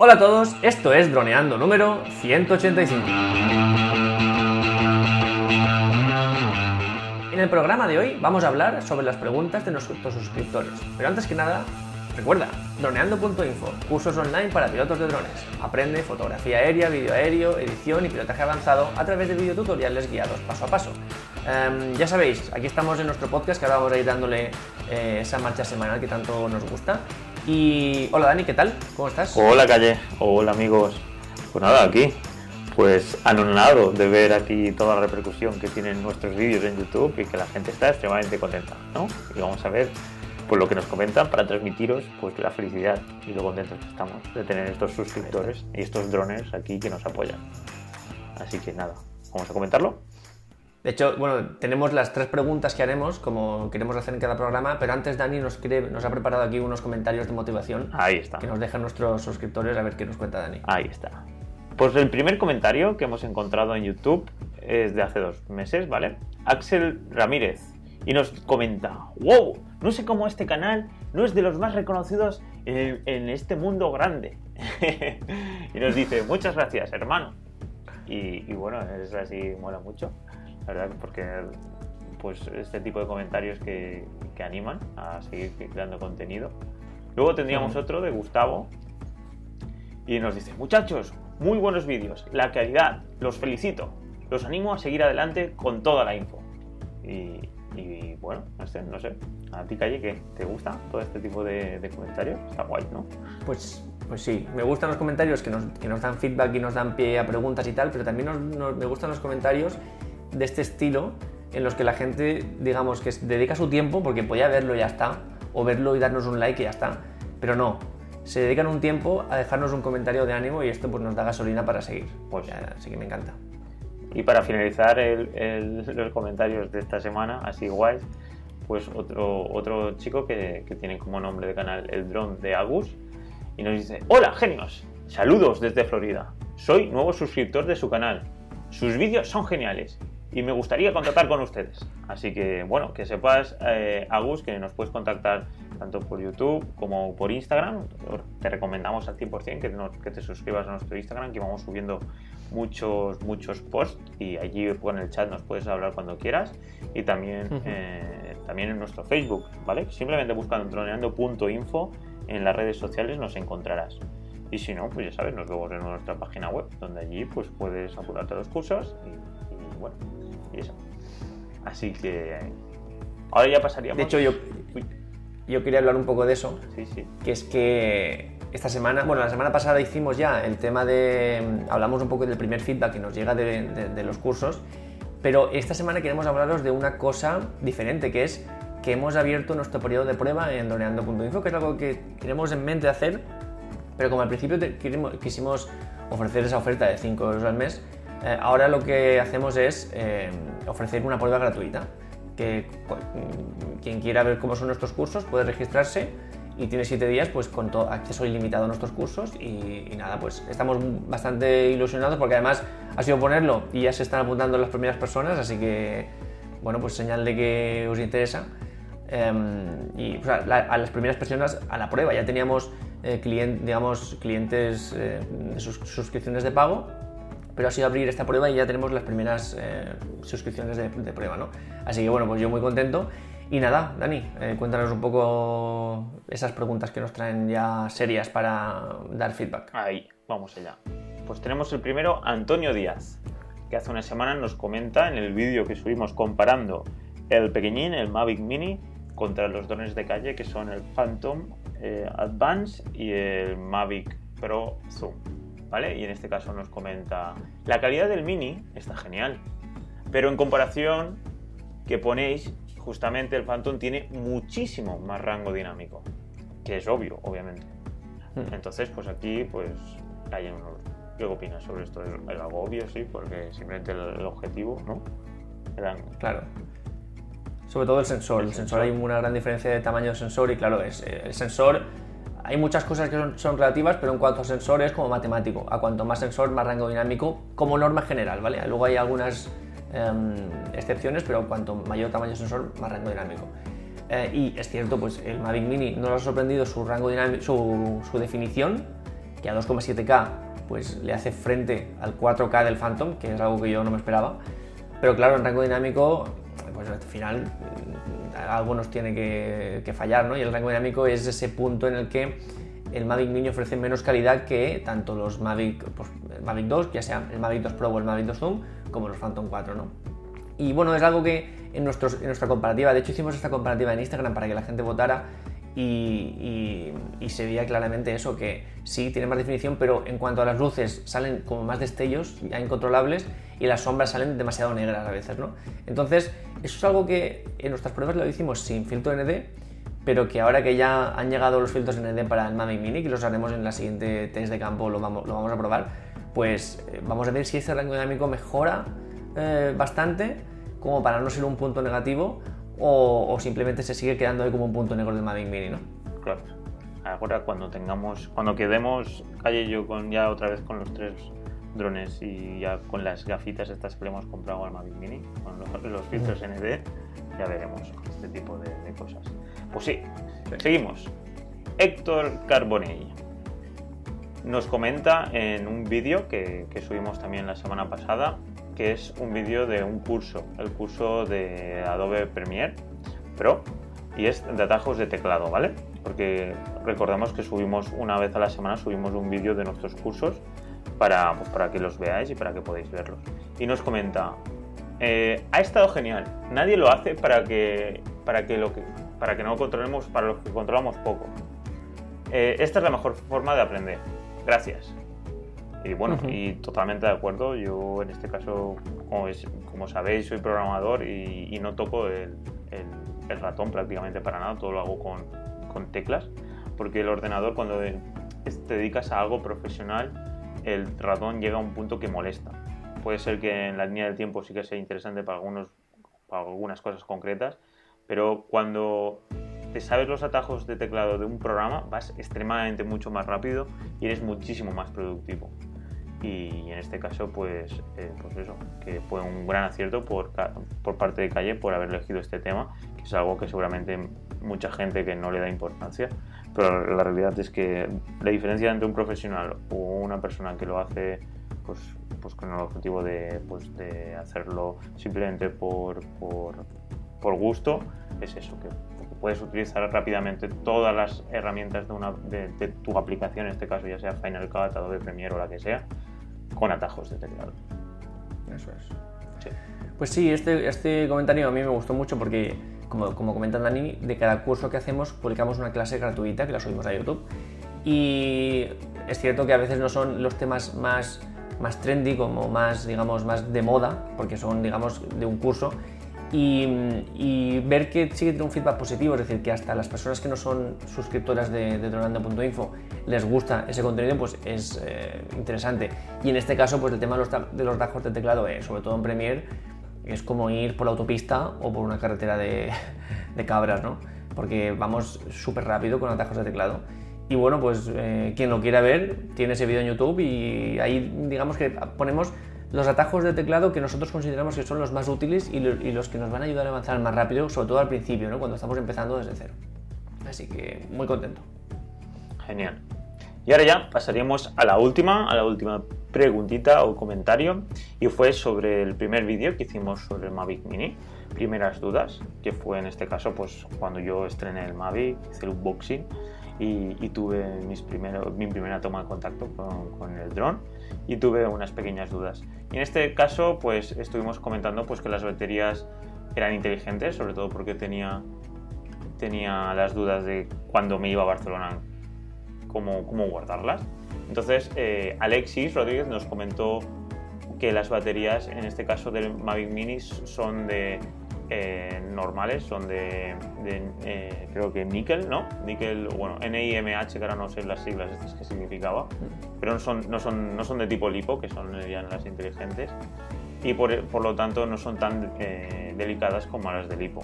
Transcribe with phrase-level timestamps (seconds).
[0.00, 3.04] Hola a todos, esto es Droneando número 185.
[7.32, 10.70] En el programa de hoy vamos a hablar sobre las preguntas de nuestros suscriptores.
[10.96, 11.64] Pero antes que nada,
[12.14, 12.46] recuerda,
[12.80, 15.32] droneando.info, cursos online para pilotos de drones.
[15.60, 20.66] Aprende fotografía aérea, vídeo aéreo, edición y pilotaje avanzado a través de videotutoriales guiados paso
[20.66, 20.92] a paso.
[21.44, 24.52] Em, ya sabéis, aquí estamos en nuestro podcast que ahora vamos a ir dándole
[24.90, 27.00] eh, esa marcha semanal que tanto nos gusta.
[27.48, 28.74] Y hola Dani, ¿qué tal?
[28.94, 29.34] ¿Cómo estás?
[29.34, 31.00] Hola Calle, hola amigos.
[31.50, 32.12] Pues nada, aquí,
[32.76, 37.24] pues anonado de ver aquí toda la repercusión que tienen nuestros vídeos en YouTube y
[37.24, 39.08] que la gente está extremadamente contenta, ¿no?
[39.34, 39.88] Y vamos a ver
[40.46, 44.22] pues lo que nos comentan para transmitiros pues la felicidad y lo contentos que estamos
[44.34, 47.38] de tener estos suscriptores y estos drones aquí que nos apoyan.
[48.38, 48.92] Así que nada,
[49.32, 50.02] vamos a comentarlo.
[50.88, 54.78] De hecho, bueno, tenemos las tres preguntas que haremos, como queremos hacer en cada programa,
[54.78, 55.60] pero antes Dani nos,
[55.92, 57.90] nos ha preparado aquí unos comentarios de motivación.
[57.92, 58.38] Ahí está.
[58.38, 60.62] Que nos dejan nuestros suscriptores a ver qué nos cuenta Dani.
[60.62, 61.26] Ahí está.
[61.76, 64.30] Pues el primer comentario que hemos encontrado en YouTube
[64.62, 66.16] es de hace dos meses, ¿vale?
[66.46, 67.60] Axel Ramírez.
[68.06, 72.42] Y nos comenta, wow, no sé cómo este canal no es de los más reconocidos
[72.64, 74.38] en, este mundo grande.
[75.74, 77.34] y nos dice, muchas gracias, hermano.
[78.06, 80.10] Y, y bueno, es así, mola mucho
[80.68, 81.24] verdad, porque
[82.18, 84.06] pues este tipo de comentarios que,
[84.44, 86.50] animan a seguir creando contenido.
[87.16, 88.68] Luego tendríamos otro de Gustavo
[90.06, 93.92] y nos dice, muchachos, muy buenos vídeos, la calidad, los felicito,
[94.30, 96.38] los animo a seguir adelante con toda la info.
[97.02, 99.16] Y, bueno, no sé, no sé,
[99.50, 100.20] a ti Calle, ¿qué?
[100.36, 102.38] ¿Te gusta todo este tipo de, comentarios?
[102.50, 103.06] Está guay, ¿no?
[103.44, 106.74] Pues pues sí, me gustan los comentarios que nos, que nos, dan feedback y nos
[106.74, 108.28] dan pie a preguntas y tal, pero también
[108.78, 109.76] me gustan los comentarios
[110.32, 111.12] de este estilo
[111.52, 114.86] en los que la gente, digamos, que dedica su tiempo, porque podía verlo y ya
[114.86, 115.20] está,
[115.52, 116.98] o verlo y darnos un like y ya está,
[117.40, 117.78] pero no,
[118.24, 121.24] se dedican un tiempo a dejarnos un comentario de ánimo y esto pues nos da
[121.24, 122.06] gasolina para seguir.
[122.30, 123.32] Pues así que me encanta.
[124.14, 128.02] Y para finalizar los comentarios de esta semana, así guays,
[128.66, 132.94] pues otro, otro chico que, que tiene como nombre de canal el dron de Agus
[133.56, 138.24] y nos dice, hola genios, saludos desde Florida, soy nuevo suscriptor de su canal,
[138.68, 139.98] sus vídeos son geniales
[140.38, 141.84] y me gustaría contactar con ustedes.
[142.06, 145.46] Así que, bueno, que sepas, eh, Agus, que nos puedes contactar
[145.80, 147.88] tanto por YouTube como por Instagram.
[148.40, 151.98] Te recomendamos al 100% que, que te suscribas a nuestro Instagram, que vamos subiendo
[152.52, 156.52] muchos, muchos posts y allí en el chat nos puedes hablar cuando quieras.
[156.94, 159.90] Y también, eh, también en nuestro Facebook, ¿vale?
[159.90, 161.90] Simplemente buscando droneando.info
[162.28, 163.98] en las redes sociales nos encontrarás.
[164.52, 167.48] Y si no, pues ya sabes, nos vemos en nuestra página web, donde allí pues
[167.58, 169.38] puedes apurarte los cursos y
[169.78, 169.96] bueno,
[170.58, 170.74] y eso.
[171.64, 172.38] Así que
[173.30, 173.98] ahora ya pasaríamos.
[173.98, 174.32] De hecho, yo,
[175.46, 176.60] yo quería hablar un poco de eso.
[176.74, 177.06] Sí, sí.
[177.24, 181.42] Que es que esta semana, bueno, la semana pasada hicimos ya el tema de.
[181.68, 184.60] Hablamos un poco del primer feedback que nos llega de, los cursos.
[185.20, 188.46] Pero esta semana queremos hablaros de una cosa diferente, que es
[188.82, 192.64] que hemos abierto nuestro periodo de prueba en doneando.info, que es algo que tenemos en
[192.64, 193.20] mente hacer,
[193.96, 194.58] pero como al principio
[195.20, 195.68] quisimos
[196.10, 197.82] ofrecer esa oferta de 5 euros al mes,
[198.24, 200.30] eh, ahora lo que hacemos es eh,
[200.66, 201.88] ofrecer una prueba gratuita,
[202.36, 206.08] que mm, quien quiera ver cómo son nuestros cursos puede registrarse
[206.56, 210.78] y tiene 7 días pues con acceso ilimitado a nuestros cursos y, nada, pues estamos
[211.08, 212.64] bastante ilusionados porque además
[212.96, 216.08] ha sido ponerlo y ya se están apuntando las primeras personas, así que
[216.60, 218.46] bueno, pues señal de que os interesa.
[219.10, 222.70] Em, y pues, a, las primeras personas a la prueba ya teníamos
[223.04, 223.20] eh,
[223.62, 225.20] digamos, clientes de
[225.58, 226.88] suscripciones de pago
[227.58, 229.92] pero ha sido abrir esta prueba y ya tenemos las primeras eh,
[230.22, 231.48] suscripciones de, prueba, ¿no?
[231.84, 233.10] Así que bueno, pues yo muy contento.
[233.50, 238.98] Y nada, Dani, eh, cuéntanos un poco esas preguntas que nos traen ya serias para
[239.10, 239.70] dar feedback.
[239.72, 240.76] Ahí, vamos allá.
[241.26, 243.18] Pues tenemos el primero, Antonio Díaz,
[243.68, 246.84] que hace una semana nos comenta en el vídeo que subimos comparando
[247.28, 248.80] el pequeñín, el Mavic Mini,
[249.16, 251.48] contra los drones de calle que son el Phantom
[251.82, 255.37] eh, Advance y el Mavic Pro Zoom.
[255.70, 255.98] ¿Vale?
[255.98, 257.34] Y en este caso nos comenta,
[257.64, 259.38] la calidad del Mini está genial,
[260.10, 261.18] pero en comparación
[261.86, 266.02] que ponéis, justamente el Phantom tiene muchísimo más rango dinámico,
[266.64, 267.66] que es obvio, obviamente.
[268.34, 268.52] Hmm.
[268.52, 269.70] Entonces, pues aquí, pues,
[270.32, 270.78] hay unos...
[271.16, 272.00] ¿Qué opinas sobre esto?
[272.04, 273.04] ¿Es algo obvio, sí?
[273.10, 275.02] Porque simplemente el, objetivo, ¿no?
[276.20, 276.42] Claro.
[277.66, 278.44] Sobre todo el sensor.
[278.44, 278.82] El, sensor.
[278.82, 281.82] hay una gran diferencia de tamaño del sensor y claro, es, eh, el sensor
[282.48, 285.66] hay muchas cosas que son, relativas, pero en cuanto a sensor es como matemático.
[285.68, 288.66] A cuanto más sensor, más rango dinámico, como norma general, ¿vale?
[288.66, 289.50] Luego hay algunas
[289.92, 290.34] em,
[290.72, 293.42] excepciones, pero cuanto mayor tamaño sensor, más rango dinámico.
[294.08, 298.18] Eh, y es cierto, pues el Mavic Mini nos ha sorprendido su rango dinámico, su,
[298.18, 298.86] definición,
[299.42, 300.28] que a 2,7K
[300.68, 303.98] pues le hace frente al 4K del Phantom, que es algo que yo no me
[303.98, 304.38] esperaba.
[305.02, 306.24] Pero claro, en rango dinámico,
[306.78, 310.36] pues al final mm, algo nos tiene que, fallar, ¿no?
[310.36, 312.38] Y el rango dinámico es ese punto en el que
[312.92, 316.08] el Mavic Mini ofrece menos calidad que tanto los Mavic, pues,
[316.44, 319.18] Mavic 2, ya sea el Mavic 2 Pro o el Mavic 2 Zoom, como los
[319.18, 319.88] Phantom 4, ¿no?
[320.56, 323.92] Y bueno, es algo que en, nuestros, en nuestra comparativa, de hecho hicimos esta comparativa
[323.92, 325.24] en Instagram para que la gente votara
[325.80, 330.58] y, se veía claramente eso, que sí tiene más definición, pero en cuanto a las
[330.58, 333.26] luces salen como más destellos ya incontrolables
[333.60, 335.50] y las sombras salen demasiado negras a veces, ¿no?
[335.86, 336.32] Entonces,
[336.62, 339.44] eso es algo que en nuestras pruebas lo hicimos sin filtro ND,
[340.04, 343.08] pero que ahora que ya han llegado los filtros ND para el Mavic Mini, que
[343.08, 345.88] los haremos en la siguiente test de campo, lo vamos, lo vamos a probar,
[346.34, 348.86] pues eh, vamos a ver si ese rango dinámico mejora
[349.36, 350.38] eh, bastante
[350.80, 352.40] como para no ser un punto negativo
[352.80, 355.78] o, simplemente se sigue quedando ahí como un punto negro del Mavic Mini, ¿no?
[356.22, 356.40] Claro.
[357.04, 361.14] Ahora cuando tengamos, cuando quedemos Calle yo con ya otra vez con los tres
[361.74, 365.58] drones y ya con las gafitas estas que le hemos comprado al Mavic Mini, con
[365.92, 366.80] los, filtros ND,
[367.38, 367.80] ya veremos
[368.10, 369.22] este tipo de, cosas.
[369.72, 370.00] Pues sí,
[370.58, 371.08] seguimos.
[371.78, 373.06] Héctor Carbonell
[374.44, 378.38] nos comenta en un vídeo que, que subimos también la semana pasada
[378.78, 382.74] que es un vídeo de un curso, el curso de Adobe Premiere
[383.36, 383.62] Pro,
[384.16, 385.72] y es de atajos de teclado, ¿vale?
[386.04, 386.54] Porque
[386.84, 390.40] recordamos que subimos una vez a la semana, subimos un vídeo de nuestros cursos
[390.96, 393.18] para, pues, para que los veáis y para que podáis verlos.
[393.58, 394.36] Y nos comenta,
[395.00, 398.70] eh, ha estado genial, nadie lo hace para que, para que, lo
[399.18, 401.26] para que no controlemos, para los que controlamos poco.
[402.30, 403.98] Eh, esta es la mejor forma de aprender.
[404.46, 404.94] Gracias.
[405.84, 407.54] Y bueno, y totalmente de acuerdo.
[407.54, 408.76] Yo en este caso,
[409.70, 412.36] como, sabéis, soy programador y, no toco el,
[413.40, 415.26] ratón prácticamente para nada, todo lo hago con,
[415.72, 416.28] con, teclas,
[416.76, 421.98] porque el ordenador cuando te dedicas a algo profesional, el ratón llega a un punto
[421.98, 422.50] que molesta.
[423.02, 425.68] Puede ser que en la línea del tiempo sí que sea interesante para, algunos,
[426.26, 427.58] para algunas cosas concretas,
[428.06, 429.22] pero cuando
[429.72, 433.68] te sabes los atajos de teclado de un programa, vas extremadamente mucho más rápido
[434.00, 435.50] y eres muchísimo más productivo
[436.22, 440.32] y en este caso pues, eh, pues eso, que fue un gran acierto por,
[440.82, 444.08] por parte de Calle por haber elegido este tema, que es algo que seguramente
[444.42, 446.08] mucha gente que no le da importancia,
[446.54, 447.88] pero la realidad es que
[448.20, 451.20] la diferencia entre un profesional o una persona que lo hace
[451.64, 451.80] pues,
[452.20, 456.64] pues con el objetivo de, pues, de hacerlo simplemente por, por,
[457.20, 457.80] por gusto
[458.20, 458.68] es eso, que
[459.20, 463.86] puedes utilizar rápidamente todas las herramientas de, una, de, de, tu aplicación, en este caso
[463.86, 465.84] ya sea Final Cut, Adobe Premiere o la que sea,
[466.54, 467.52] con atajos de teclado.
[468.54, 469.08] Eso es.
[469.98, 472.54] Pues sí, este, este comentario a mí me gustó mucho porque,
[472.88, 476.60] como, como comenta Dani, de cada curso que hacemos publicamos una clase gratuita que la
[476.60, 477.26] subimos a YouTube.
[477.84, 478.68] Y
[479.08, 481.20] es cierto que a veces no son los temas más,
[481.60, 485.72] más trendy, como más, digamos, más de moda, porque son, digamos, de un curso,
[486.32, 490.28] y, ver que sigue teniendo un feedback positivo, es decir, que hasta las personas que
[490.28, 492.72] no son suscriptoras de, de Dronando.info
[493.06, 495.90] les gusta ese contenido, pues es eh, interesante.
[496.22, 498.94] Y en este caso, pues el tema de los, de de teclado, eh, sobre todo
[498.94, 499.44] en Premiere,
[500.04, 502.70] es como ir por la autopista o por una carretera de,
[503.36, 503.98] de cabras, ¿no?
[504.34, 506.80] Porque vamos súper rápido con atajos de teclado.
[507.30, 511.12] Y bueno, pues eh, quien lo quiera ver, tiene ese vídeo en YouTube y ahí
[511.28, 512.32] digamos que ponemos
[512.72, 516.18] los atajos de teclado que nosotros consideramos que son los más útiles y, los que
[516.18, 518.38] nos van a ayudar a avanzar más rápido, sobre todo al principio, ¿no?
[518.38, 519.54] cuando estamos empezando desde cero.
[520.28, 521.40] Así que muy contento.
[522.46, 522.78] Genial.
[523.46, 525.82] Y ahora ya pasaríamos a la última, a la última
[526.12, 527.62] preguntita o comentario,
[527.98, 530.96] y fue sobre el primer vídeo que hicimos sobre el Mavic Mini.
[531.34, 535.52] Primeras dudas, que fue en este caso pues cuando yo estrené el Mavic, hice el
[535.52, 536.04] unboxing
[536.58, 540.58] y, tuve mis primero, mi primera toma de contacto con, con el dron
[541.06, 542.42] y tuve unas pequeñas dudas.
[542.72, 545.86] Y en este caso, pues estuvimos comentando pues, que las baterías
[546.36, 548.22] eran inteligentes, sobre todo porque tenía,
[549.18, 551.80] tenía las dudas de cuando me iba a Barcelona,
[552.68, 553.82] cómo, cómo guardarlas.
[554.28, 556.80] Entonces, eh, Alexis Rodríguez nos comentó
[557.58, 561.00] que las baterías, en este caso del Mavic Mini, son de
[561.50, 563.34] eh, normales, son de,
[564.04, 565.48] eh, creo que níquel, ¿no?
[565.64, 569.06] Níquel, bueno, NIMH, que ahora no sé las siglas estas que significaba,
[569.58, 572.90] pero no son, no son, no son de tipo lipo, que son ya las inteligentes,
[573.62, 577.22] y por, por lo tanto no son tan eh, delicadas como las de lipo.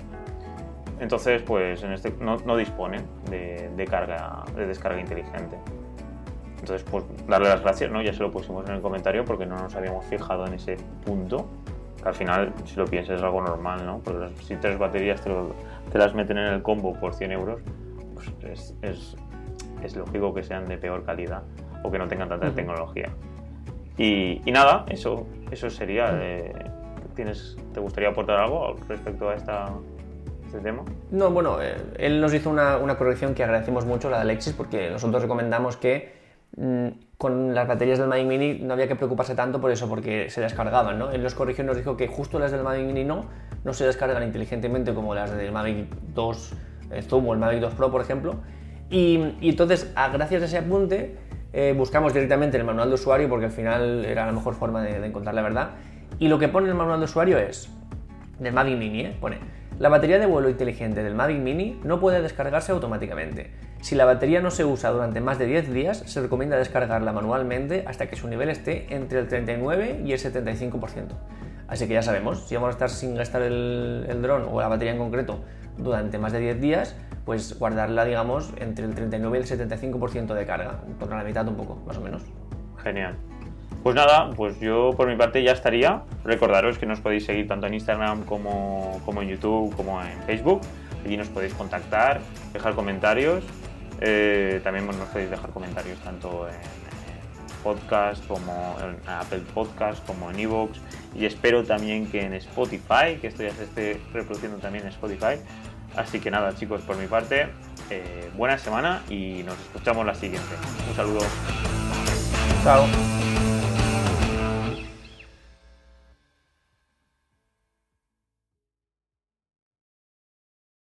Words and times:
Entonces, 1.01 1.43
pues 1.43 1.83
en 1.83 1.93
este, 1.93 2.15
no, 2.21 2.39
no 2.47 2.57
disponen 2.57 3.03
de, 3.29 3.69
de, 3.77 3.85
carga, 3.85 4.45
de 4.57 4.67
descarga 4.67 5.01
inteligente. 5.01 5.59
Entonces, 6.61 6.87
pues 6.91 7.05
darle 7.29 7.51
las 7.51 7.61
gracias, 7.61 7.91
¿no? 7.91 8.01
Ya 8.01 8.15
se 8.15 8.21
lo 8.21 8.31
pusimos 8.31 8.67
en 8.67 8.77
el 8.77 8.81
comentario 8.81 9.25
porque 9.25 9.45
no 9.45 9.59
nos 9.59 9.75
habíamos 9.75 10.07
fijado 10.07 10.47
en 10.47 10.55
ese 10.55 10.77
punto 11.05 11.47
al 12.05 12.15
final, 12.15 12.53
si 12.65 12.77
lo 12.77 12.87
piensas, 12.87 13.17
es 13.17 13.23
algo 13.23 13.41
normal, 13.41 13.85
¿no? 13.85 14.01
Porque 14.01 14.29
si 14.43 14.57
tres 14.57 14.79
baterías 14.79 15.23
te, 15.23 15.99
las 15.99 16.15
meten 16.15 16.39
en 16.39 16.47
el 16.53 16.63
combo 16.63 16.95
por 16.95 17.15
100 17.15 17.33
euros, 17.33 17.61
pues 18.41 18.75
es, 18.83 19.17
lógico 19.97 20.35
que 20.35 20.43
sean 20.43 20.67
de 20.67 20.79
peor 20.79 21.05
calidad. 21.05 21.43
o 21.83 21.91
que 21.91 21.99
no 21.99 22.09
tengan 22.09 22.29
tanta 22.29 22.51
tecnología. 22.51 23.11
Y, 23.99 24.41
nada, 24.47 24.87
eso, 24.89 25.27
eso 25.51 25.69
sería. 25.71 26.11
Eh, 26.21 26.53
¿tienes, 27.15 27.57
¿Te 27.73 27.81
gustaría 27.81 28.09
aportar 28.11 28.41
algo 28.41 28.77
respecto 28.89 29.29
a 29.29 29.35
esta, 29.35 29.71
este 30.47 30.61
tema? 30.61 30.83
No, 31.11 31.31
bueno, 31.31 31.61
eh, 31.61 31.77
él 31.99 32.21
nos 32.21 32.33
hizo 32.35 32.51
una, 32.51 32.79
una, 32.79 32.97
corrección 32.97 33.35
que 33.35 33.45
agradecemos 33.45 33.85
mucho, 33.85 34.11
la 34.11 34.17
de 34.17 34.23
Alexis, 34.23 34.55
porque 34.55 34.91
nosotros 34.91 35.23
recomendamos 35.23 35.77
que 35.77 36.24
con 37.19 37.55
las 37.55 37.67
baterías 37.67 37.99
del 37.99 38.09
Mavic 38.09 38.27
Mini 38.27 38.59
no 38.61 38.75
había 38.75 38.87
que 38.87 38.97
preocuparse 38.97 39.35
tanto 39.35 39.61
por 39.61 39.71
eso, 39.71 39.89
porque 39.89 40.31
se 40.31 40.41
descargaban, 40.41 40.99
¿no? 40.99 41.11
Él 41.11 41.23
nos 41.23 41.35
corrigió 41.35 41.65
y 41.65 41.67
nos 41.67 41.77
dijo 41.77 41.97
que 41.97 42.07
justo 42.07 42.39
las 42.39 42.53
del 42.53 42.63
Mavic 42.63 42.87
Mini 42.87 43.05
no, 43.05 43.27
no 43.65 43.73
se 43.73 43.87
descargan 43.87 44.23
inteligentemente 44.23 44.95
como 44.95 45.15
las 45.15 45.37
del 45.37 45.53
Mavic 45.53 45.89
2 46.15 46.53
eh, 46.91 47.03
Zoom 47.03 47.29
o 47.29 47.33
el 47.33 47.41
Mavic 47.41 47.61
2 47.61 47.75
Pro, 47.75 47.91
por 47.91 48.01
ejemplo. 48.01 48.37
Y, 48.91 49.35
y 49.41 49.49
entonces, 49.49 49.93
a, 49.97 50.09
gracias 50.09 50.43
a 50.43 50.45
ese 50.45 50.59
apunte, 50.59 51.17
eh, 51.53 51.73
buscamos 51.77 52.13
directamente 52.13 52.57
el 52.57 52.65
manual 52.65 52.89
de 52.89 52.95
usuario 52.95 53.29
porque 53.29 53.47
al 53.47 53.53
final 53.53 54.05
era 54.05 54.27
la 54.27 54.33
mejor 54.33 54.55
forma 54.55 54.83
de, 54.83 55.07
encontrar 55.07 55.35
la 55.35 55.43
verdad. 55.43 55.71
Y 56.19 56.29
lo 56.29 56.39
que 56.39 56.49
pone 56.49 56.69
el 56.69 56.75
manual 56.75 56.99
de 56.99 57.05
usuario 57.05 57.39
es, 57.39 57.71
del 58.39 58.53
Mavic 58.53 58.77
Mini, 58.77 59.01
¿eh? 59.03 59.17
pone, 59.21 59.39
la 59.79 59.89
batería 59.89 60.21
de 60.21 60.27
vuelo 60.27 60.49
inteligente 60.49 61.03
del 61.03 61.15
Mavic 61.15 61.39
Mini 61.39 61.81
no 61.83 61.99
puede 61.99 62.23
descargarse 62.23 62.71
automáticamente. 62.71 63.51
Si 63.81 63.97
la 63.97 64.05
batería 64.05 64.41
no 64.41 64.51
se 64.51 64.65
usa 64.65 64.91
durante 64.91 65.21
más 65.21 65.39
de 65.39 65.47
10 65.47 65.73
días, 65.73 65.99
se 66.07 66.21
recomienda 66.21 66.57
descargarla 66.57 67.13
manualmente 67.13 67.85
hasta 67.87 68.07
que 68.07 68.15
su 68.15 68.29
nivel 68.29 68.51
esté 68.51 68.95
entre 68.95 69.19
el 69.19 69.27
39 69.27 70.03
y 70.05 70.13
el 70.13 70.19
75%. 70.19 71.09
Así 71.67 71.89
que 71.89 71.95
ya 71.95 72.03
sabemos, 72.03 72.47
si 72.47 72.55
vamos 72.55 72.69
a 72.69 72.73
estar 72.73 72.89
sin 72.89 73.17
gastar 73.17 73.43
el, 73.43 74.07
el 74.09 74.23
dron 74.23 74.47
o 74.51 74.61
la 74.61 74.69
batería 74.69 74.93
en 74.93 74.99
concreto 74.99 75.41
durante 75.77 76.19
más 76.19 76.33
de 76.33 76.39
10 76.39 76.61
días, 76.61 76.97
pues 77.25 77.59
guardarla, 77.59 78.05
digamos, 78.05 78.53
entre 78.59 78.85
el 78.85 78.95
39 78.95 79.39
y 79.39 79.41
el 79.41 79.71
75% 79.71 80.35
de 80.35 80.47
carga, 80.47 80.81
por 81.01 81.11
la 81.11 81.25
mitad 81.25 81.49
un 81.49 81.57
poco, 81.57 81.77
más 81.87 81.97
o 81.97 82.01
menos. 82.01 82.23
Genial. 82.77 83.17
Pues 83.85 83.95
nada, 83.95 84.31
pues 84.35 84.59
yo 84.61 84.93
por 84.97 85.07
mi 85.07 85.15
parte 85.15 85.43
ya 85.43 85.53
estaría. 85.53 86.03
Recordaros 86.25 86.79
que 86.79 86.87
nos 86.87 87.01
podéis 87.01 87.27
seguir 87.27 87.47
tanto 87.47 87.67
en 87.67 87.75
Instagram 87.75 88.25
como, 88.25 89.01
como 89.05 89.23
en 89.23 89.29
YouTube, 89.29 89.77
como 89.77 90.03
en 90.03 90.21
Facebook. 90.23 90.63
Allí 91.05 91.19
nos 91.19 91.29
podéis 91.29 91.53
contactar, 91.53 92.21
dejar 92.55 92.75
comentarios. 92.75 93.45
Eh, 94.01 94.61
también 94.65 94.87
nos 94.87 94.97
podéis 94.97 95.29
dejar 95.29 95.51
comentarios 95.51 95.99
tanto 95.99 96.49
en 96.49 96.55
podcast 97.63 98.27
como 98.27 98.77
en 98.83 98.97
Apple 99.09 99.43
Podcast 99.55 100.05
como 100.07 100.31
en 100.31 100.39
Evox 100.39 100.79
y 101.15 101.25
espero 101.25 101.65
también 101.65 102.11
que 102.11 102.23
en 102.23 102.35
Spotify, 102.35 103.17
que 103.21 103.29
esto 103.29 103.43
ya 103.43 103.53
se 103.53 103.65
esté 103.65 104.01
reproduciendo 104.13 104.59
también 104.59 104.85
en 104.85 104.91
Spotify, 104.91 105.41
Así 105.97 106.19
que 106.19 106.31
nada, 106.31 106.55
chicos, 106.57 106.83
por 106.83 106.97
mi 106.97 107.07
parte, 107.07 107.47
eh, 107.89 108.29
buena 108.37 108.59
semana 108.59 109.03
y 109.09 109.43
nos 109.45 109.59
escuchamos 109.61 110.05
la 110.05 110.15
siguiente. 110.15 110.55
Un 110.89 110.97
saludo. 110.97 111.21
Chao. 112.65 113.24